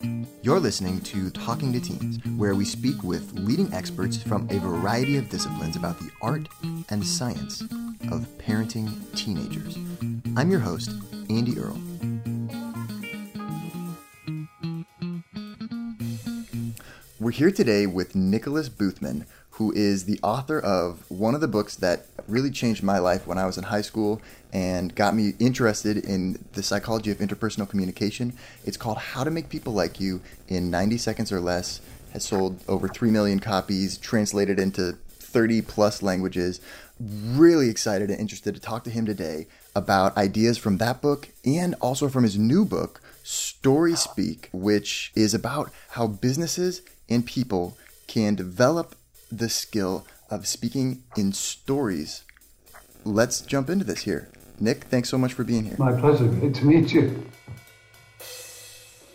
[0.00, 5.16] You're listening to Talking to Teens, where we speak with leading experts from a variety
[5.16, 6.48] of disciplines about the art
[6.90, 7.62] and science
[8.12, 9.78] of parenting teenagers.
[10.36, 10.90] I'm your host,
[11.30, 11.80] Andy Earle.
[17.18, 19.24] We're here today with Nicholas Boothman,
[19.56, 23.38] who is the author of one of the books that really changed my life when
[23.38, 24.20] I was in high school
[24.52, 28.34] and got me interested in the psychology of interpersonal communication.
[28.66, 31.80] It's called How to Make People Like You in 90 Seconds or Less.
[32.12, 36.60] Has sold over 3 million copies, translated into 30 plus languages.
[37.00, 41.74] Really excited and interested to talk to him today about ideas from that book and
[41.80, 47.76] also from his new book, Story Speak, which is about how businesses and people
[48.06, 48.94] can develop
[49.30, 52.24] the skill of speaking in stories.
[53.04, 54.28] Let's jump into this here.
[54.58, 55.76] Nick, thanks so much for being here.
[55.78, 56.26] My pleasure.
[56.26, 57.26] Great to meet you.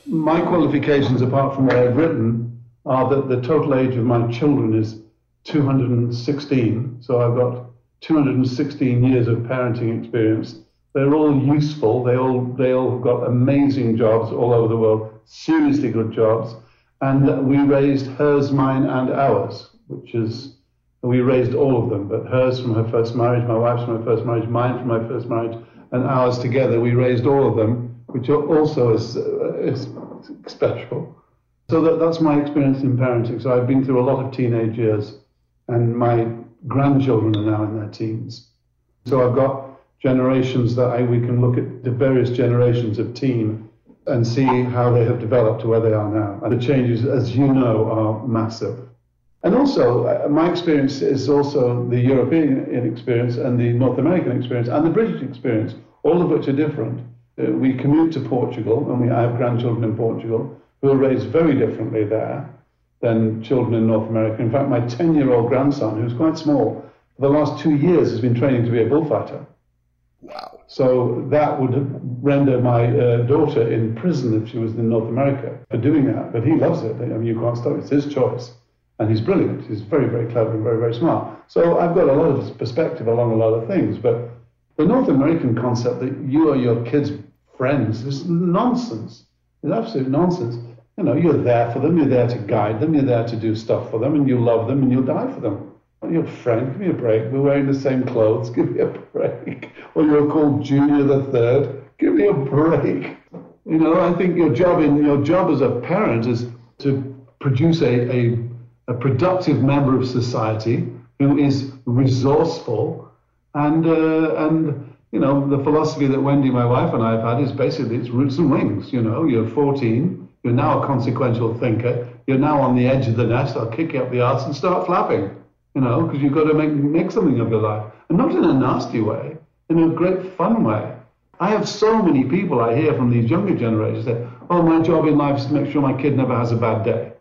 [0.05, 4.73] My qualifications, apart from what I've written, are that the total age of my children
[4.73, 4.99] is
[5.43, 6.97] 216.
[7.01, 7.65] So I've got
[8.01, 10.55] 216 years of parenting experience.
[10.93, 12.03] They're all useful.
[12.03, 16.55] They all they all got amazing jobs all over the world, seriously good jobs.
[17.01, 20.55] And we raised hers, mine, and ours, which is
[21.01, 24.03] we raised all of them, but hers from her first marriage, my wife's from her
[24.03, 25.57] first marriage, mine from my first marriage,
[25.91, 26.79] and ours together.
[26.79, 29.87] We raised all of them, which are also is, is
[30.45, 31.15] special.
[31.69, 33.41] So that, that's my experience in parenting.
[33.41, 35.15] So I've been through a lot of teenage years,
[35.67, 36.27] and my
[36.67, 38.49] grandchildren are now in their teens.
[39.05, 43.69] So I've got generations that I, we can look at the various generations of teen
[44.07, 46.39] and see how they have developed to where they are now.
[46.43, 48.77] And the changes, as you know, are massive.
[49.43, 54.67] And also, uh, my experience is also the European experience and the North American experience
[54.67, 55.73] and the British experience,
[56.03, 57.01] all of which are different.
[57.39, 61.27] Uh, we commute to Portugal, and we, I have grandchildren in Portugal who are raised
[61.27, 62.49] very differently there
[63.01, 64.43] than children in North America.
[64.43, 66.85] In fact, my 10 year old grandson, who's quite small,
[67.15, 69.45] for the last two years has been training to be a bullfighter.
[70.21, 70.59] Wow.
[70.67, 75.57] So that would render my uh, daughter in prison if she was in North America
[75.71, 76.31] for doing that.
[76.31, 76.95] But he loves it.
[76.95, 77.79] I mean, you can't stop it.
[77.79, 78.53] It's his choice.
[79.01, 79.65] And he's brilliant.
[79.65, 81.27] He's very, very clever and very, very smart.
[81.47, 83.97] So I've got a lot of perspective along a lot of things.
[83.97, 84.29] But
[84.77, 87.11] the North American concept that you are your kids'
[87.57, 89.25] friends is nonsense.
[89.63, 90.55] It's absolute nonsense.
[90.97, 93.55] You know, you're there for them, you're there to guide them, you're there to do
[93.55, 95.71] stuff for them, and you love them and you'll die for them.
[96.07, 97.31] You're friend, give me a break.
[97.31, 99.71] We're wearing the same clothes, give me a break.
[99.95, 103.17] Or you're called Junior the Third, give me a break.
[103.65, 106.45] You know, I think your job in your job as a parent is
[106.79, 108.50] to produce a, a,
[108.91, 110.87] a productive member of society
[111.19, 113.11] who is resourceful
[113.53, 117.41] and uh, and you know the philosophy that Wendy, my wife, and I have had
[117.41, 118.93] is basically it's roots and wings.
[118.93, 123.15] You know, you're 14, you're now a consequential thinker, you're now on the edge of
[123.17, 123.57] the nest.
[123.57, 125.41] I'll kick you up the arse and start flapping
[125.75, 127.91] you know, because you've got to make, make something of your life.
[128.09, 129.37] And not in a nasty way,
[129.69, 130.95] in a great fun way.
[131.39, 135.07] I have so many people I hear from these younger generations say, oh, my job
[135.07, 137.13] in life is to make sure my kid never has a bad day.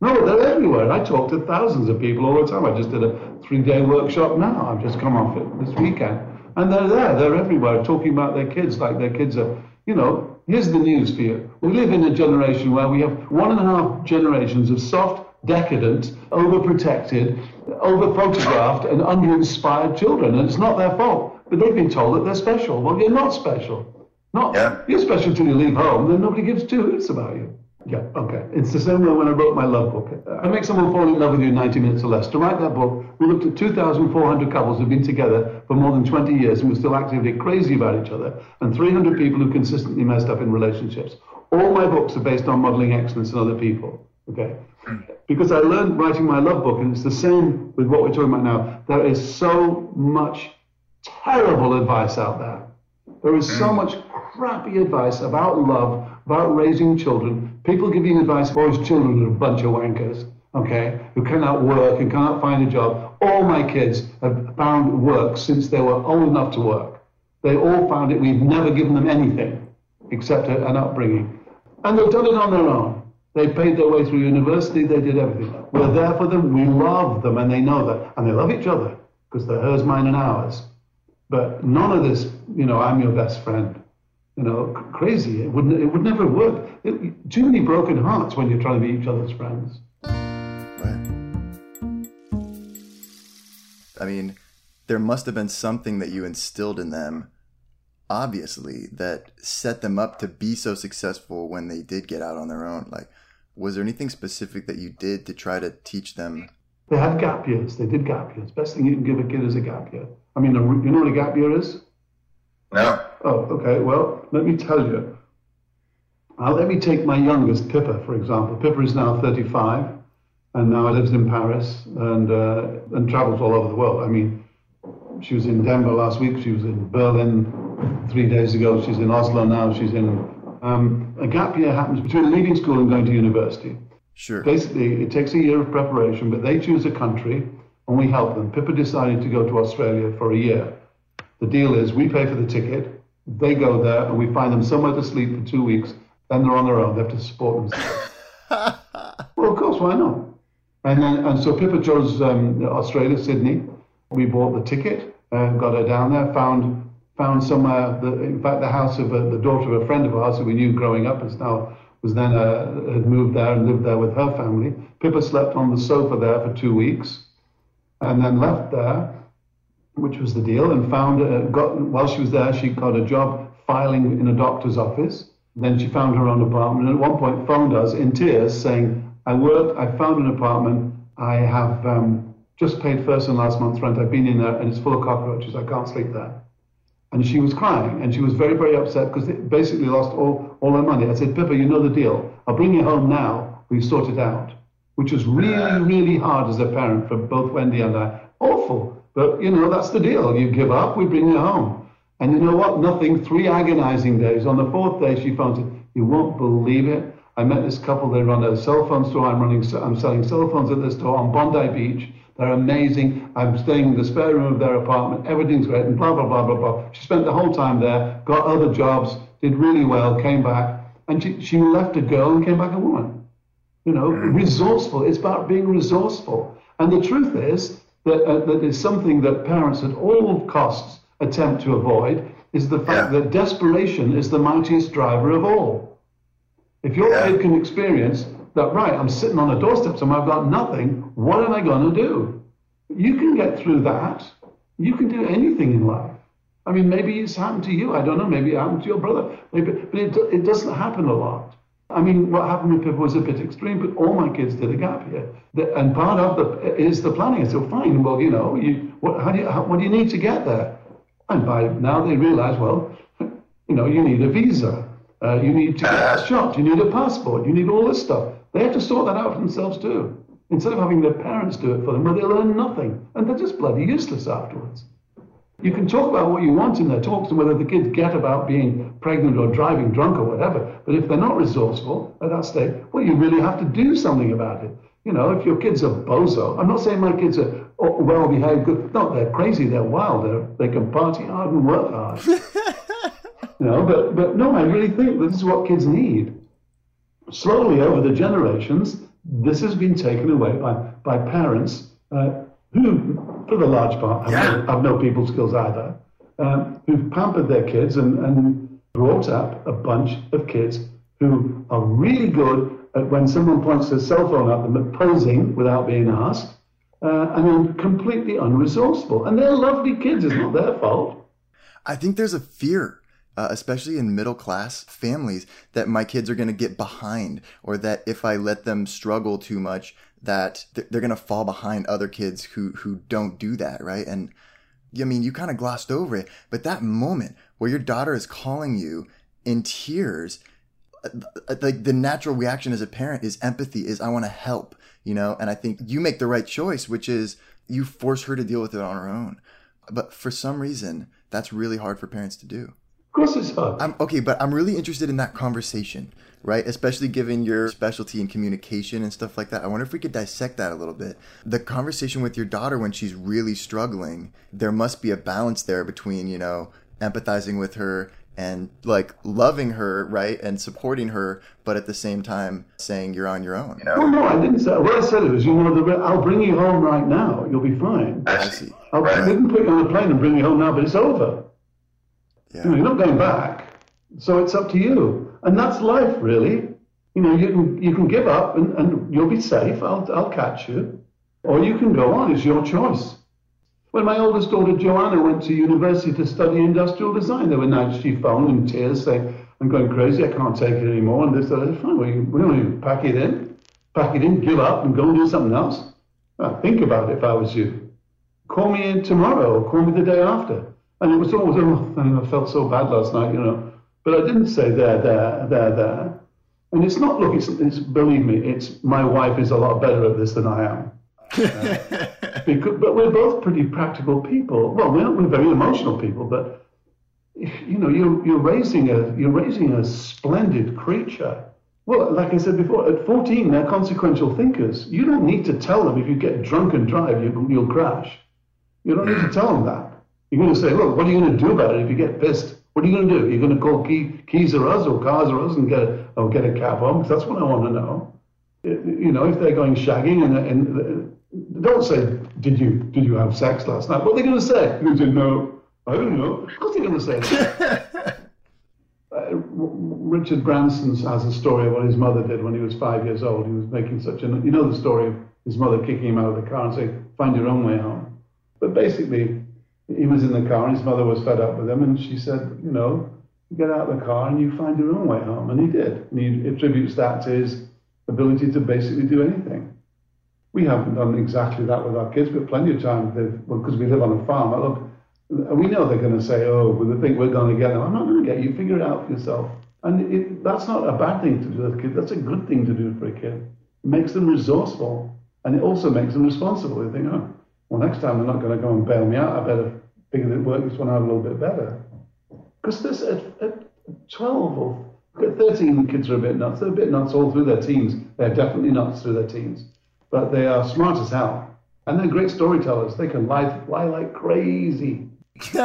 [0.00, 0.92] no, they're everywhere.
[0.92, 2.64] I talk to thousands of people all the time.
[2.64, 4.70] I just did a three-day workshop now.
[4.70, 6.20] I've just come off it this weekend.
[6.56, 7.18] And they're there.
[7.18, 11.14] They're everywhere talking about their kids like their kids are, you know, here's the news
[11.14, 11.50] for you.
[11.60, 15.46] We live in a generation where we have one and a half generations of soft,
[15.46, 17.38] decadent, overprotected,
[17.80, 21.40] over-photographed, and under-inspired children, and it's not their fault.
[21.48, 22.82] But they've been told that they're special.
[22.82, 24.08] Well, you're not special.
[24.32, 24.82] Not yeah.
[24.88, 26.10] you're special till you leave home.
[26.10, 27.56] Then nobody gives two hoots about you.
[27.88, 28.44] Yeah, okay.
[28.52, 30.08] It's the same way when I wrote my love book.
[30.42, 32.26] I make someone fall in love with you in 90 minutes or less.
[32.28, 36.04] To write that book, we looked at 2,400 couples who've been together for more than
[36.04, 40.02] 20 years and were still actively crazy about each other, and 300 people who consistently
[40.02, 41.14] messed up in relationships.
[41.52, 44.04] All my books are based on modeling excellence in other people.
[44.28, 44.56] Okay.
[45.28, 48.32] Because I learned writing my love book, and it's the same with what we're talking
[48.32, 48.82] about now.
[48.88, 50.50] There is so much
[51.04, 52.66] terrible advice out there.
[53.22, 53.76] There is so mm.
[53.76, 57.60] much crappy advice about love, about raising children.
[57.64, 62.10] People giving advice, boys, children are a bunch of wankers, okay, who cannot work and
[62.10, 63.16] cannot find a job.
[63.22, 67.02] All my kids have found work since they were old enough to work.
[67.42, 68.20] They all found it.
[68.20, 69.68] We've never given them anything
[70.10, 71.38] except an upbringing.
[71.84, 73.02] And they've done it on their own.
[73.34, 75.66] They paid their way through university, they did everything.
[75.70, 78.14] We're there for them, we love them, and they know that.
[78.16, 78.96] And they love each other
[79.30, 80.62] because they're hers, mine, and ours.
[81.28, 83.80] But none of this, you know, I'm your best friend.
[84.36, 85.42] You know, crazy.
[85.42, 86.68] It would it would never work.
[86.84, 89.80] It, too many broken hearts when you're trying to be each other's friends.
[90.02, 91.06] Right.
[93.98, 94.36] I mean,
[94.88, 97.30] there must have been something that you instilled in them,
[98.10, 102.48] obviously, that set them up to be so successful when they did get out on
[102.48, 102.88] their own.
[102.92, 103.08] Like,
[103.56, 106.50] was there anything specific that you did to try to teach them?
[106.88, 107.78] They had gap years.
[107.78, 108.50] They did gap years.
[108.50, 110.06] Best thing you can give a kid is a gap year.
[110.36, 111.80] I mean, you know what a gap year is?
[112.72, 113.05] No.
[113.24, 113.80] Oh, okay.
[113.80, 115.16] Well, let me tell you.
[116.38, 118.56] Uh, let me take my youngest, Pippa, for example.
[118.56, 119.86] Pippa is now 35
[120.54, 124.02] and now lives in Paris and, uh, and travels all over the world.
[124.02, 124.44] I mean,
[125.22, 129.10] she was in Denver last week, she was in Berlin three days ago, she's in
[129.10, 130.08] Oslo now, she's in.
[130.62, 133.76] Um, a gap year happens between leaving school and going to university.
[134.14, 134.42] Sure.
[134.42, 137.46] Basically, it takes a year of preparation, but they choose a country
[137.88, 138.50] and we help them.
[138.50, 140.72] Pippa decided to go to Australia for a year.
[141.40, 142.95] The deal is we pay for the ticket,
[143.26, 145.94] they go there, and we find them somewhere to sleep for two weeks.
[146.30, 146.96] Then they're on their own.
[146.96, 148.10] They have to support themselves.
[149.36, 150.24] well, of course, why not?
[150.84, 153.62] And then, and so Pippa chose um, Australia, Sydney.
[154.10, 156.32] We bought the ticket, and got her down there.
[156.32, 157.98] Found found somewhere.
[158.00, 160.44] The, in fact, the house of a, the daughter of a friend of ours who
[160.44, 163.98] we knew growing up is now was then uh, had moved there and lived there
[163.98, 164.72] with her family.
[165.00, 167.24] Pippa slept on the sofa there for two weeks,
[168.00, 169.12] and then left there
[169.96, 173.04] which was the deal, and found uh, got while she was there, she got a
[173.04, 175.30] job filing in a doctor's office.
[175.56, 179.10] Then she found her own apartment, and at one point phoned us in tears saying,
[179.24, 180.94] "I worked, I found an apartment.
[181.16, 183.98] I have um, just paid first and last month's rent.
[183.98, 185.56] I've been in there, and it's full of cockroaches.
[185.56, 186.42] I can't sleep there."
[187.12, 190.58] And she was crying, and she was very, very upset because they basically lost all,
[190.60, 191.08] all her money.
[191.08, 192.34] I said, Pippa, you know the deal.
[192.46, 193.64] I'll bring you home now.
[193.70, 194.52] We sort it out,
[194.96, 198.20] which was really, really hard as a parent for both Wendy and I.
[198.40, 200.36] Awful but, you know, that's the deal.
[200.36, 201.88] You give up, we bring you home.
[202.20, 202.80] And you know what?
[202.80, 203.24] Nothing.
[203.24, 204.46] Three agonizing days.
[204.46, 205.80] On the fourth day, she phoned me.
[205.94, 207.14] You won't believe it.
[207.38, 208.10] I met this couple.
[208.10, 209.26] They run a cell phone store.
[209.26, 209.62] I'm running.
[209.76, 212.10] I'm selling cell phones at this store on Bondi Beach.
[212.36, 213.30] They're amazing.
[213.36, 215.26] I'm staying in the spare room of their apartment.
[215.26, 215.86] Everything's great.
[215.86, 216.92] And blah blah blah blah blah.
[216.92, 218.22] She spent the whole time there.
[218.24, 219.16] Got other jobs.
[219.42, 220.20] Did really well.
[220.20, 223.26] Came back, and she she left a girl and came back a woman.
[223.84, 225.04] You know, resourceful.
[225.04, 226.56] It's about being resourceful.
[226.78, 231.62] And the truth is, that, uh, that is something that parents at all costs attempt
[231.64, 233.20] to avoid is the fact yeah.
[233.20, 235.98] that desperation is the mightiest driver of all.
[236.82, 237.26] If your yeah.
[237.26, 241.44] kid can experience that, right, I'm sitting on a doorstep somewhere, I've got nothing, what
[241.44, 242.42] am I going to do?
[242.88, 244.24] You can get through that.
[244.78, 246.12] You can do anything in life.
[246.64, 247.94] I mean, maybe it's happened to you.
[247.94, 248.26] I don't know.
[248.26, 249.36] Maybe it happened to your brother.
[249.52, 251.56] Maybe, but it, it doesn't happen a lot.
[251.88, 254.70] I mean, what happened with Pippa was a bit extreme, but all my kids did
[254.70, 255.28] a gap year.
[255.76, 257.48] And part of the is the planning.
[257.48, 260.10] Said, fine, well, you know, you, what, how do you, how, what do you need
[260.10, 260.76] to get there?
[261.28, 264.88] And by now they realize, well, you know, you need a visa.
[265.22, 266.58] Uh, you need to get a shot.
[266.58, 267.46] You need a passport.
[267.46, 268.34] You need all this stuff.
[268.52, 270.24] They have to sort that out for themselves too.
[270.50, 273.06] Instead of having their parents do it for them, where they learn nothing.
[273.14, 274.84] And they're just bloody useless afterwards.
[275.62, 278.14] You can talk about what you want in their talks and whether the kids get
[278.14, 280.80] about being pregnant or driving drunk or whatever.
[280.84, 284.32] But if they're not resourceful at that stage, well, you really have to do something
[284.32, 284.70] about it.
[285.04, 288.66] You know, if your kids are bozo, I'm not saying my kids are well behaved,
[288.66, 288.92] good.
[288.92, 292.26] No, they're crazy, they're wild, they're, they can party hard and work hard.
[292.26, 296.38] you know, but, but no, I really think this is what kids need.
[297.30, 303.56] Slowly over the generations, this has been taken away by, by parents uh, who for
[303.56, 304.42] the large part, yeah.
[304.42, 305.94] have, no, have no people skills either,
[306.38, 310.80] um, who've pampered their kids and, and brought up a bunch of kids
[311.20, 315.54] who are really good at when someone points their cell phone at them at posing
[315.54, 316.54] without being asked,
[317.02, 319.28] uh, and then completely unresourceful.
[319.28, 321.26] And they're lovely kids, it's not their fault.
[321.84, 323.00] I think there's a fear
[323.36, 327.76] uh, especially in middle class families, that my kids are going to get behind, or
[327.76, 332.08] that if I let them struggle too much, that they're going to fall behind other
[332.08, 334.06] kids who who don't do that, right?
[334.06, 334.30] And
[334.98, 338.26] I mean, you kind of glossed over it, but that moment where your daughter is
[338.26, 339.06] calling you
[339.44, 340.40] in tears,
[341.04, 341.10] uh,
[341.60, 345.14] like the natural reaction as a parent is empathy, is I want to help, you
[345.14, 345.36] know.
[345.38, 347.36] And I think you make the right choice, which is
[347.68, 349.40] you force her to deal with it on her own.
[349.90, 352.74] But for some reason, that's really hard for parents to do
[353.16, 353.80] course it's hard.
[353.80, 356.12] I'm, okay, but I'm really interested in that conversation,
[356.46, 356.64] right?
[356.66, 359.64] Especially given your specialty in communication and stuff like that.
[359.64, 361.18] I wonder if we could dissect that a little bit.
[361.44, 365.84] The conversation with your daughter when she's really struggling, there must be a balance there
[365.84, 371.76] between, you know, empathizing with her and like loving her, right, and supporting her, but
[371.76, 373.78] at the same time saying you're on your own.
[373.78, 373.94] You know?
[373.98, 374.70] Well, no, I didn't say.
[374.76, 377.44] What I said was, you know, the, I'll bring you home right now.
[377.50, 378.22] You'll be fine.
[378.26, 378.70] I see.
[378.92, 379.26] I'll, Right.
[379.26, 381.44] We can put you on a plane and bring you home now, but it's over.
[382.54, 382.62] Yeah.
[382.62, 383.66] You know, you're not going back.
[384.18, 385.25] So it's up to you.
[385.46, 386.68] And that's life, really.
[387.14, 389.82] You know, you can you can give up and, and you'll be safe.
[389.82, 391.02] I'll I'll catch you.
[391.44, 392.32] Or you can go on.
[392.32, 393.14] It's your choice.
[393.92, 398.02] When my oldest daughter Joanna went to university to study industrial design, there were nights
[398.02, 401.26] she phoned in tears saying, I'm going crazy, I can't take it anymore.
[401.26, 401.96] And this, that's fine.
[401.96, 403.56] Well, you, we don't you pack it in,
[403.94, 405.92] pack it in, give up, and go and do something else.
[406.36, 407.90] Well, think about it if I was you.
[408.48, 410.74] Call me in tomorrow, or call me the day after.
[411.00, 413.72] And it was always, oh, I felt so bad last night, you know.
[414.06, 416.20] But I didn't say there, there, there, there.
[416.70, 420.08] And it's not, look, it's, it's believe me, it's my wife is a lot better
[420.08, 420.92] at this than I am.
[421.36, 424.72] Uh, because, but we're both pretty practical people.
[424.72, 426.64] Well, we're, we're very emotional people, but
[427.34, 431.42] you know, you're, you're raising a you're raising a splendid creature.
[431.86, 434.86] Well, like I said before, at 14, they're consequential thinkers.
[434.86, 438.16] You don't need to tell them if you get drunk and drive, you, you'll crash.
[438.84, 439.90] You don't need to tell them that.
[440.30, 441.96] You're going to say, look, what are you going to do about it if you
[441.96, 442.55] get pissed?
[442.76, 443.30] What are you going to do?
[443.30, 446.06] You're going to call key, keys or us or cars or us and get a,
[446.16, 447.00] or get a cab home?
[447.00, 448.12] 'Cause that's what I want to know.
[448.64, 451.16] You know, if they're going shagging and, and
[451.62, 454.04] don't say, did you did you have sex last night?
[454.04, 454.78] What are they going to say?
[454.82, 456.32] To say, no, I don't know.
[456.46, 458.18] Of course they're going to say that.
[459.16, 463.06] Uh, Richard Branson has a story of what his mother did when he was five
[463.06, 463.46] years old.
[463.46, 465.14] He was making such a, you know, the story of
[465.46, 468.18] his mother kicking him out of the car and saying, "Find your own way home."
[468.60, 469.42] But basically,
[469.88, 472.18] he was in the car and his mother was fed up with him, and she
[472.18, 473.08] said, "You know,
[473.56, 476.10] get out of the car and you find your own way home." And he did.
[476.10, 477.66] And he attributes that to his
[478.08, 479.74] ability to basically do anything.
[480.52, 483.76] We haven't done exactly that with our kids, but plenty of times they've, well, because
[483.76, 484.60] we live on a farm.
[484.60, 484.82] Look,
[485.28, 487.82] we know they're going to say, "Oh, well, they think we're going to get them."
[487.82, 488.56] I'm not going to get you.
[488.56, 489.50] Figure it out for yourself.
[489.82, 491.94] And it, that's not a bad thing to do with a kid.
[491.94, 493.34] That's a good thing to do for a kid.
[493.84, 495.14] It makes them resourceful,
[495.44, 496.84] and it also makes them responsible.
[496.84, 497.28] They think, "Oh,
[497.68, 499.36] well, next time they're not going to go and bail me out.
[499.36, 499.80] I better
[500.12, 501.82] figure it work this one out a little bit better."
[502.62, 503.62] Because this at, at
[504.10, 506.60] 12 or 13, the kids are a bit nuts.
[506.60, 507.94] They're a bit nuts all through their teens.
[508.16, 509.64] They're definitely nuts through their teens,
[510.10, 511.56] but they are smart as hell,
[511.86, 512.96] and they're great storytellers.
[512.96, 515.08] They can lie, lie like crazy.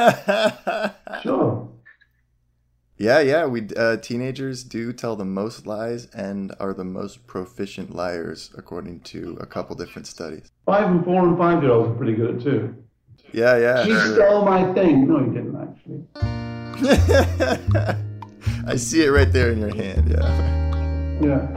[1.22, 1.71] Sure.
[3.02, 3.48] Yeah, yeah.
[3.48, 9.00] We uh, teenagers do tell the most lies and are the most proficient liars, according
[9.00, 10.52] to a couple different studies.
[10.68, 12.76] Five and four and five year olds are pretty good at too.
[13.32, 13.84] Yeah, yeah.
[13.86, 14.14] He sure.
[14.14, 15.08] stole my thing.
[15.08, 16.06] No, he didn't actually.
[18.68, 20.08] I see it right there in your hand.
[20.08, 21.24] Yeah.
[21.24, 21.48] Yeah.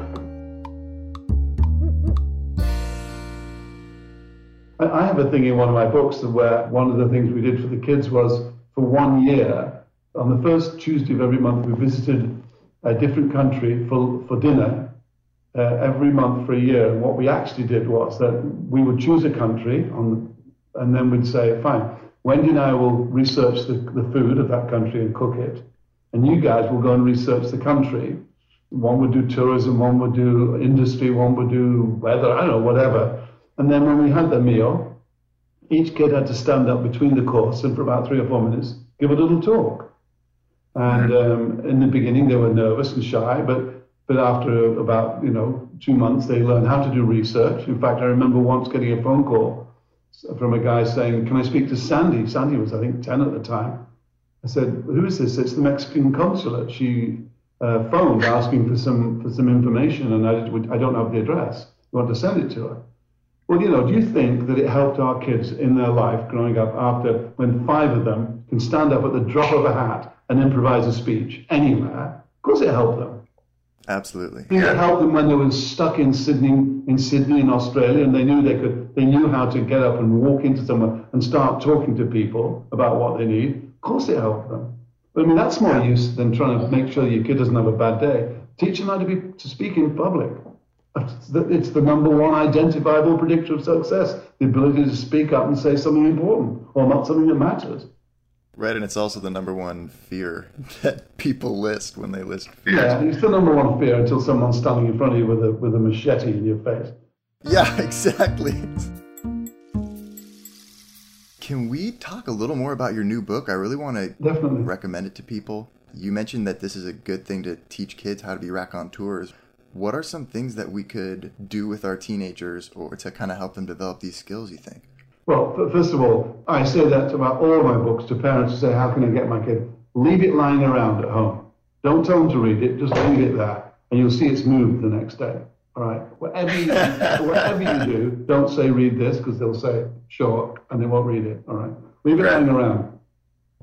[4.81, 7.31] I I have a thing in one of my books where one of the things
[7.35, 9.84] we did for the kids was for one year,
[10.15, 12.43] on the first Tuesday of every month, we visited
[12.85, 14.93] a different country for, for dinner
[15.57, 16.93] uh, every month for a year.
[16.93, 18.33] And what we actually did was that
[18.69, 20.35] we would choose a country on,
[20.77, 24.71] and then we'd say, fine, Wendy and I will research the, the food of that
[24.71, 25.63] country and cook it.
[26.13, 28.17] And you guys will go and research the country.
[28.71, 32.59] One would do tourism, one would do industry, one would do weather, I don't know,
[32.59, 33.29] whatever.
[33.59, 35.01] And then when we had the meal,
[35.71, 38.43] each kid had to stand up between the course and for about three or four
[38.43, 39.84] minutes give a little talk.
[40.75, 43.75] And um, in the beginning, they were nervous and shy, but
[44.07, 47.67] but after about you know two months, they learned how to do research.
[47.69, 49.69] In fact, I remember once getting a phone call
[50.37, 53.33] from a guy saying, "Can I speak to Sandy?" Sandy was I think ten at
[53.33, 53.87] the time.
[54.43, 56.73] I said, "Who is this?" It's the Mexican consulate.
[56.73, 57.21] She
[57.61, 61.69] uh, phoned asking for some for some information, and I I don't have the address.
[61.93, 62.77] You want to send it to her?
[63.47, 66.59] Well, you know, do you think that it helped our kids in their life growing
[66.59, 70.14] up after when five of them can stand up at the drop of a hat
[70.29, 72.23] and improvise a speech anywhere?
[72.37, 73.27] Of course, it helped them.
[73.87, 74.45] Absolutely.
[74.45, 78.15] Did it help them when they were stuck in Sydney, in Sydney, in Australia, and
[78.15, 81.23] they knew they could, they knew how to get up and walk into somewhere and
[81.23, 83.57] start talking to people about what they need?
[83.57, 84.79] Of course, it helped them.
[85.13, 87.67] But I mean, that's more use than trying to make sure your kid doesn't have
[87.67, 88.35] a bad day.
[88.59, 90.31] Teach them how to be to speak in public.
[90.97, 95.47] It's the, it's the number one identifiable predictor of success: the ability to speak up
[95.47, 97.87] and say something important or not something that matters.
[98.57, 100.49] Right, and it's also the number one fear
[100.83, 102.77] that people list when they list fears.
[102.77, 105.51] Yeah, it's the number one fear until someone's standing in front of you with a
[105.53, 106.93] with a machete in your face.
[107.43, 108.55] Yeah, exactly.
[111.41, 113.49] Can we talk a little more about your new book?
[113.49, 114.63] I really want to Definitely.
[114.63, 115.69] recommend it to people.
[115.93, 119.35] You mentioned that this is a good thing to teach kids how to be raconteurs.
[119.75, 123.37] What are some things that we could do with our teenagers or to kind of
[123.37, 124.85] help them develop these skills, you think?
[125.27, 128.73] Well, first of all, I say that about all my books to parents who say,
[128.73, 131.47] "How can I get my kid leave it lying around at home.
[131.83, 134.83] Don't tell them to read it, just leave it there, and you'll see it's moved
[134.83, 135.37] the next day.
[135.77, 136.01] All right.
[136.21, 136.69] Whatever you,
[137.27, 141.27] whatever you do, don't say read this because they'll say sure and they won't read
[141.27, 141.43] it.
[141.49, 141.73] All right.
[142.05, 142.35] Leave it right.
[142.35, 142.99] lying around.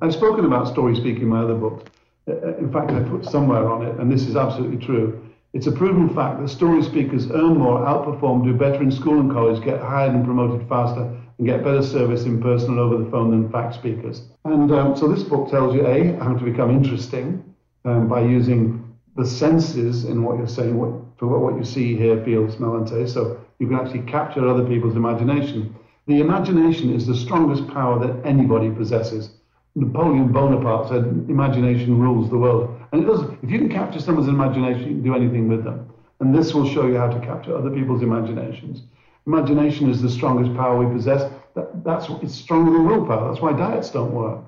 [0.01, 1.89] I've spoken about story speaking in my other books.
[2.27, 5.25] Uh, uh, in fact, I put somewhere on it, and this is absolutely true.
[5.53, 9.31] It's a proven fact that story speakers earn more, outperform, do better in school and
[9.31, 13.09] college, get hired and promoted faster, and get better service in person and over the
[13.09, 14.21] phone than fact speakers.
[14.45, 18.95] And um, so this book tells you a how to become interesting um, by using
[19.15, 20.89] the senses in what you're saying, what,
[21.21, 23.13] what you see, hear, feel, smell, and taste.
[23.13, 25.75] So you can actually capture other people's imagination.
[26.07, 29.31] The imagination is the strongest power that anybody possesses.
[29.75, 33.23] Napoleon Bonaparte said, "Imagination rules the world," and it does.
[33.41, 35.87] If you can capture someone's imagination, you can do anything with them.
[36.19, 38.83] And this will show you how to capture other people's imaginations.
[39.27, 41.31] Imagination is the strongest power we possess.
[41.55, 43.29] That, that's it's stronger than willpower.
[43.29, 44.39] That's why diets don't work.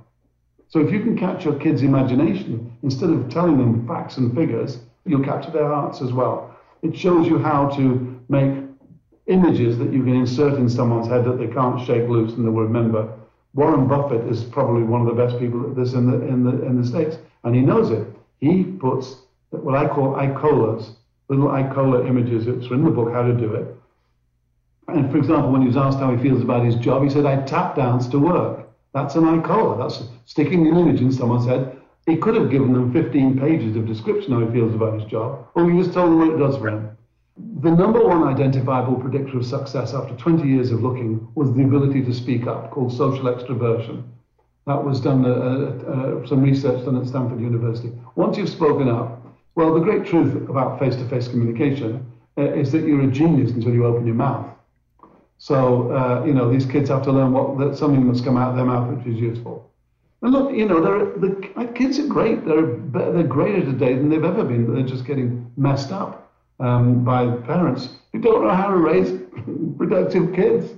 [0.70, 4.80] So if you can catch your kids' imagination instead of telling them facts and figures,
[5.06, 6.56] you'll capture their hearts as well.
[6.82, 8.64] It shows you how to make
[9.28, 12.50] images that you can insert in someone's head that they can't shake loose and they
[12.50, 13.14] will remember.
[13.54, 16.66] Warren Buffett is probably one of the best people at this in the in the
[16.66, 18.08] in the states, and he knows it.
[18.40, 19.18] He puts
[19.52, 20.96] what I call icolas,
[21.30, 22.48] little icola images.
[22.48, 23.76] It's in the book how to do it.
[24.88, 27.26] And for example, when he was asked how he feels about his job, he said,
[27.26, 29.78] "I tap dance to work." That's an icola.
[29.78, 31.78] That's sticking an image in someone's head.
[32.06, 35.48] He could have given them 15 pages of description how he feels about his job,
[35.56, 36.90] or he just told them what it does for him.
[37.62, 42.04] The number one identifiable predictor of success after 20 years of looking was the ability
[42.04, 44.04] to speak up, called social extroversion.
[44.68, 47.92] That was done, uh, uh some research done at Stanford University.
[48.16, 49.26] Once you've spoken up,
[49.56, 52.06] well, the great truth about face to face communication
[52.38, 54.48] uh, is that you're a genius until you open your mouth.
[55.44, 58.52] So, uh, you know, these kids have to learn what that something that's come out
[58.52, 59.70] of their mouth which is useful.
[60.22, 62.46] And look, you know, the kids are great.
[62.46, 62.78] They're,
[63.12, 64.74] they're greater today than they've ever been.
[64.74, 66.32] They're just getting messed up
[66.62, 69.20] um, by parents who don't know how to raise
[69.78, 70.72] productive kids.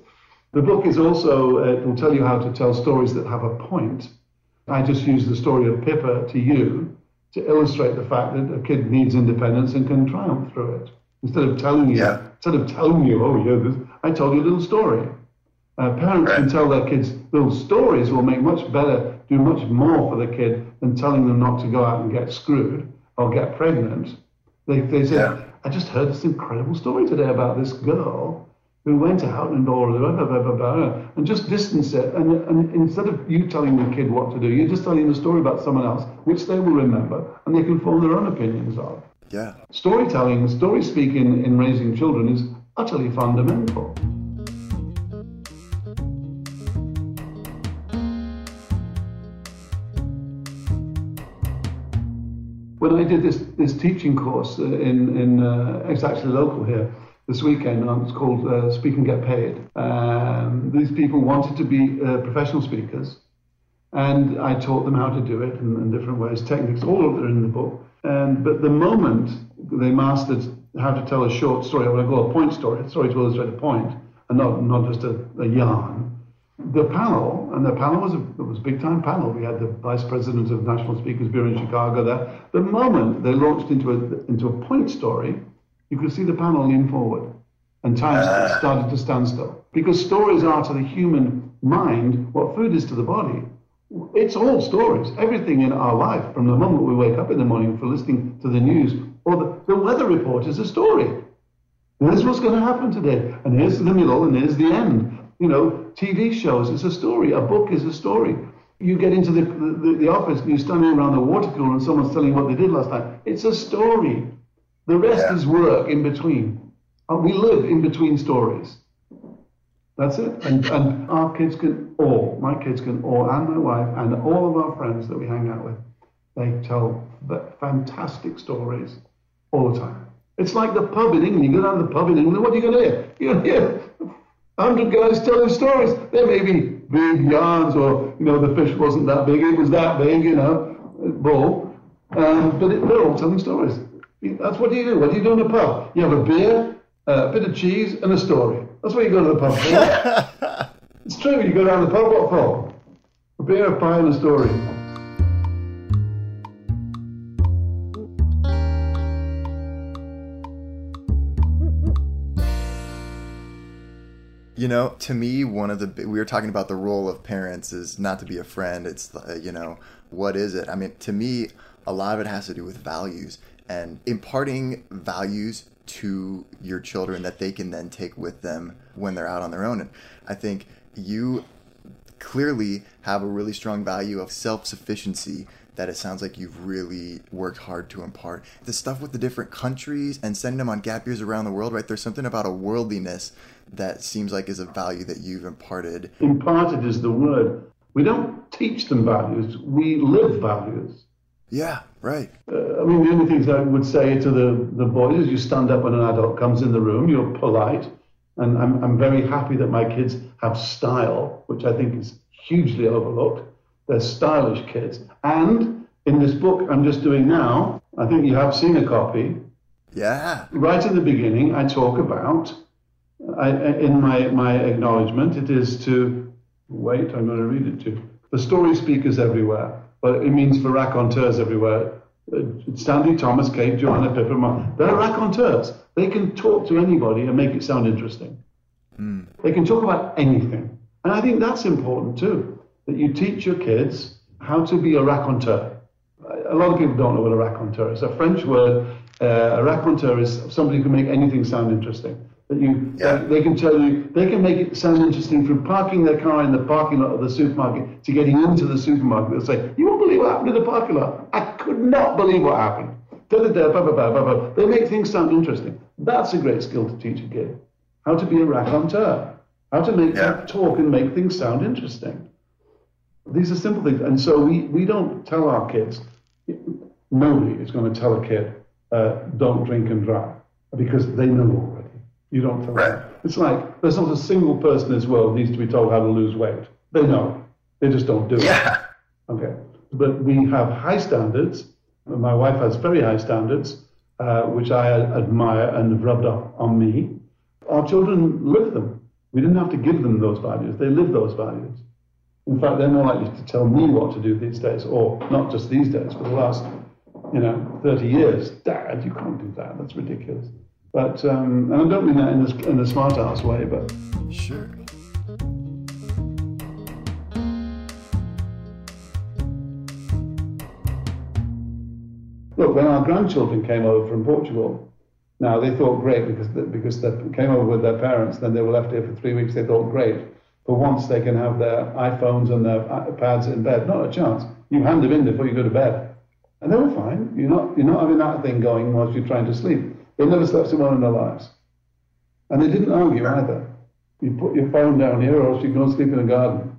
[0.54, 3.44] The book is also, uh, it will tell you how to tell stories that have
[3.44, 4.10] a point.
[4.68, 6.98] I just use the story of Pippa to you
[7.34, 10.90] to illustrate the fact that a kid needs independence and can triumph through it.
[11.22, 12.28] Instead of telling you, yeah.
[12.38, 15.10] instead of telling you, oh yeah, this, I told you a little story.
[15.80, 16.38] Uh, parents right.
[16.38, 20.28] can tell their kids little stories will make much better, do much more for the
[20.28, 22.88] kid than telling them not to go out and get screwed
[23.18, 24.16] or get pregnant.
[24.68, 25.44] They, they say, yeah.
[25.64, 28.48] I just heard this incredible story today about this girl
[28.84, 32.14] who went out and all blah, blah, blah, blah, blah, and just distance it.
[32.14, 35.16] And, and instead of you telling the kid what to do, you're just telling the
[35.16, 38.78] story about someone else, which they will remember and they can form their own opinions
[38.78, 39.02] of.
[39.32, 39.56] Yeah.
[39.72, 42.44] Storytelling, story speaking in raising children is
[42.78, 43.96] utterly fundamental.
[52.80, 56.94] When I did this, this teaching course uh, in, in uh, it's actually local here
[57.28, 59.58] this weekend, it's called uh, Speak and Get Paid.
[59.76, 63.18] Um, these people wanted to be uh, professional speakers,
[63.94, 67.24] and I taught them how to do it in, in different ways, techniques, all of
[67.24, 67.84] are in the book.
[68.04, 70.44] And, but the moment they mastered
[70.80, 73.20] how to tell a short story, what I call a point story, a story to
[73.20, 73.96] illustrate a point,
[74.30, 76.06] and not, not just a, a yarn,
[76.74, 79.30] the panel, and the panel was a, it was a big time panel.
[79.30, 82.42] We had the vice president of National Speakers Bureau in Chicago there.
[82.54, 83.96] The moment they launched into a,
[84.30, 85.36] into a point story,
[85.90, 87.34] you could see the panel lean forward
[87.84, 88.58] and time uh.
[88.58, 89.66] started to stand still.
[89.74, 93.44] Because stories are to the human mind what food is to the body.
[94.16, 95.12] It's all stories.
[95.18, 98.40] Everything in our life, from the moment we wake up in the morning for listening
[98.42, 98.94] to the news
[99.26, 101.24] or the, the weather report, is a story.
[102.00, 105.18] Here's what's going to happen today, and here's the middle, and here's the end.
[105.40, 107.32] You know, TV shows, it's a story.
[107.32, 108.36] A book is a story.
[108.80, 111.82] You get into the, the, the office and you're standing around the water cooler and
[111.82, 113.20] someone's telling you what they did last night.
[113.26, 114.28] It's a story.
[114.88, 115.36] The rest yeah.
[115.36, 116.72] is work in between.
[117.08, 118.78] And we live in between stories.
[119.98, 120.46] That's it.
[120.46, 124.50] And, and our kids can all, my kids can all, and my wife, and all
[124.50, 125.78] of our friends that we hang out with,
[126.36, 127.08] they tell
[127.60, 128.98] fantastic stories
[129.56, 130.08] all the time.
[130.38, 131.46] It's like the pub in England.
[131.46, 133.12] You go down to the pub in England, what are you going to hear?
[133.20, 133.84] You're going to hear
[134.56, 135.94] 100 guys telling stories.
[136.12, 139.70] There may be big yarns, or, you know, the fish wasn't that big, it was
[139.70, 140.76] that big, you know,
[141.22, 141.76] bull.
[142.12, 143.80] Um, but it, they're all telling stories.
[144.22, 145.00] That's what you do.
[145.00, 145.92] What do you do in a pub?
[145.96, 146.76] You have a beer,
[147.08, 148.66] a bit of cheese, and a story.
[148.82, 150.72] That's what you go to the pub for.
[151.06, 151.44] it's true.
[151.44, 152.74] You go down the pub, what for?
[153.40, 154.50] A beer, a pie, and a story.
[164.66, 167.72] You know, to me, one of the we were talking about the role of parents
[167.72, 168.88] is not to be a friend.
[168.88, 169.78] It's you know
[170.10, 170.68] what is it?
[170.68, 171.50] I mean, to me,
[171.86, 173.38] a lot of it has to do with values
[173.70, 179.28] and imparting values to your children that they can then take with them when they're
[179.28, 179.82] out on their own.
[179.82, 179.92] And
[180.28, 181.46] I think you
[182.18, 187.22] clearly have a really strong value of self sufficiency that it sounds like you've really
[187.32, 188.44] worked hard to impart.
[188.64, 191.74] The stuff with the different countries and sending them on gap years around the world,
[191.74, 191.88] right?
[191.88, 193.32] There's something about a worldliness
[193.74, 196.12] that seems like is a value that you've imparted.
[196.20, 197.72] Imparted is the word.
[197.94, 201.04] We don't teach them values, we live values.
[201.50, 202.32] Yeah, right.
[202.52, 205.38] Uh, I mean, the only things I would say to the, the boys is you
[205.38, 207.90] stand up when an adult comes in the room, you're polite.
[208.38, 212.88] And I'm, I'm very happy that my kids have style, which I think is hugely
[212.88, 213.50] overlooked.
[213.88, 215.00] They're stylish kids.
[215.24, 219.38] And in this book I'm just doing now, I think you have seen a copy.
[219.94, 220.48] Yeah.
[220.52, 222.54] Right at the beginning, I talk about,
[223.38, 226.34] I, in my, my acknowledgement, it is to,
[226.70, 228.10] wait, I'm going to read it to you.
[228.32, 231.94] The story speakers everywhere, but it means for raconteurs everywhere.
[232.32, 232.42] Uh,
[232.76, 235.74] Stanley Thomas, Kate, Joanna Pippen, they're raconteurs.
[235.96, 238.44] They can talk to anybody and make it sound interesting.
[239.00, 239.28] Mm.
[239.44, 240.78] They can talk about anything.
[241.04, 245.04] And I think that's important too, that you teach your kids how to be a
[245.04, 245.78] raconteur.
[246.50, 248.02] A lot of people don't know what a raconteur is.
[248.02, 248.88] A French word,
[249.22, 249.26] uh,
[249.58, 252.30] a raconteur is somebody who can make anything sound interesting.
[252.48, 253.16] That you, yeah.
[253.16, 256.44] they, they can tell you, they can make it sound interesting from parking their car
[256.44, 259.32] in the parking lot of the supermarket to getting into the supermarket.
[259.32, 261.28] They'll say, "You won't believe what happened in the parking lot.
[261.34, 262.92] I could not believe what happened."
[263.30, 264.54] Da, da, da, blah, blah, blah, blah.
[264.54, 265.82] They make things sound interesting.
[265.98, 267.60] That's a great skill to teach a kid.
[268.06, 269.36] How to be a raconteur.
[269.72, 270.46] How to make yeah.
[270.46, 272.30] talk and make things sound interesting.
[273.34, 274.02] These are simple things.
[274.02, 276.02] And so we, we don't tell our kids,
[277.10, 278.54] nobody is going to tell a kid,
[278.92, 280.36] uh, don't drink and drive,
[280.78, 281.75] because they know.
[282.36, 282.90] You don't tell right.
[282.90, 283.10] them.
[283.24, 286.00] It's like there's not a single person in this world needs to be told how
[286.00, 286.68] to lose weight.
[286.92, 287.42] They know.
[287.80, 288.74] They just don't do yeah.
[288.76, 289.32] it.
[289.32, 289.54] Okay.
[289.94, 291.68] But we have high standards.
[292.06, 293.86] My wife has very high standards,
[294.20, 297.18] uh, which I admire and have rubbed off on me.
[297.70, 299.00] Our children live them.
[299.32, 300.78] We didn't have to give them those values.
[300.78, 301.78] They live those values.
[302.48, 305.52] In fact, they're more likely to tell me what to do these days, or not
[305.52, 306.66] just these days, for the last,
[307.34, 308.50] you know, 30 years.
[308.50, 309.78] Dad, you can't do that.
[309.78, 310.48] That's ridiculous.
[310.96, 313.94] But, um, and I don't mean that in a, in a smart ass way, but.
[314.32, 314.70] Sure.
[322.56, 324.90] Look, when our grandchildren came over from Portugal,
[325.42, 328.62] now they thought great because they, because they came over with their parents, then they
[328.62, 329.54] were left here for three weeks.
[329.54, 330.22] They thought great.
[330.66, 333.86] For once, they can have their iPhones and their iPads in bed.
[333.86, 334.46] Not a chance.
[334.70, 336.16] You hand them in before you go to bed,
[336.62, 337.34] and they were fine.
[337.36, 339.95] You're not you're not having that thing going whilst you're trying to sleep.
[340.18, 341.50] They never slept so well in their lives,
[342.50, 343.68] and they didn't argue either.
[344.22, 346.76] You put your phone down here, or else you go sleep in the garden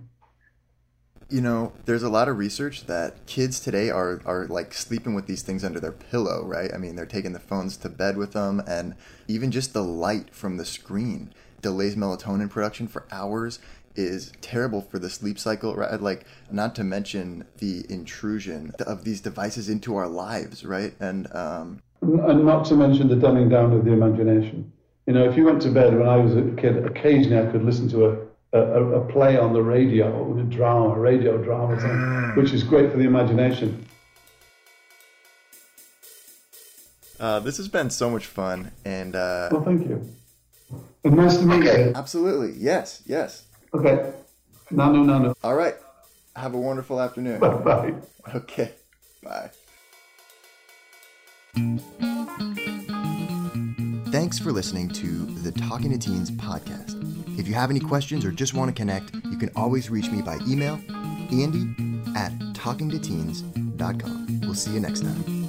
[1.28, 5.26] you know, there's a lot of research that kids today are are like sleeping with
[5.26, 6.72] these things under their pillow, right?
[6.72, 8.94] I mean, they're taking the phones to bed with them, and
[9.26, 13.58] even just the light from the screen delays melatonin production for hours
[13.96, 19.22] is terrible for the sleep cycle right like not to mention the intrusion of these
[19.22, 21.80] devices into our lives right and um
[22.28, 24.72] and not to mention the dumbing down of the imagination
[25.06, 27.64] you know if you went to bed when i was a kid occasionally i could
[27.64, 32.36] listen to a a, a play on the radio, a drama, a radio drama, mm.
[32.36, 33.86] which is great for the imagination.
[37.18, 40.06] Uh, this has been so much fun, and uh, well, thank you.
[41.04, 41.86] And nice to meet okay.
[41.86, 41.92] you.
[41.94, 43.44] Absolutely, yes, yes.
[43.72, 44.12] Okay,
[44.70, 45.34] No, no, no, no.
[45.42, 45.74] All right.
[46.34, 47.40] Have a wonderful afternoon.
[47.40, 47.94] Bye bye.
[48.34, 48.72] Okay,
[49.22, 49.50] bye.
[54.10, 56.94] Thanks for listening to the Talking to Teens podcast.
[57.38, 60.22] If you have any questions or just want to connect, you can always reach me
[60.22, 60.80] by email,
[61.30, 61.74] andy
[62.16, 64.40] at talkingtoteens.com.
[64.42, 65.45] We'll see you next time.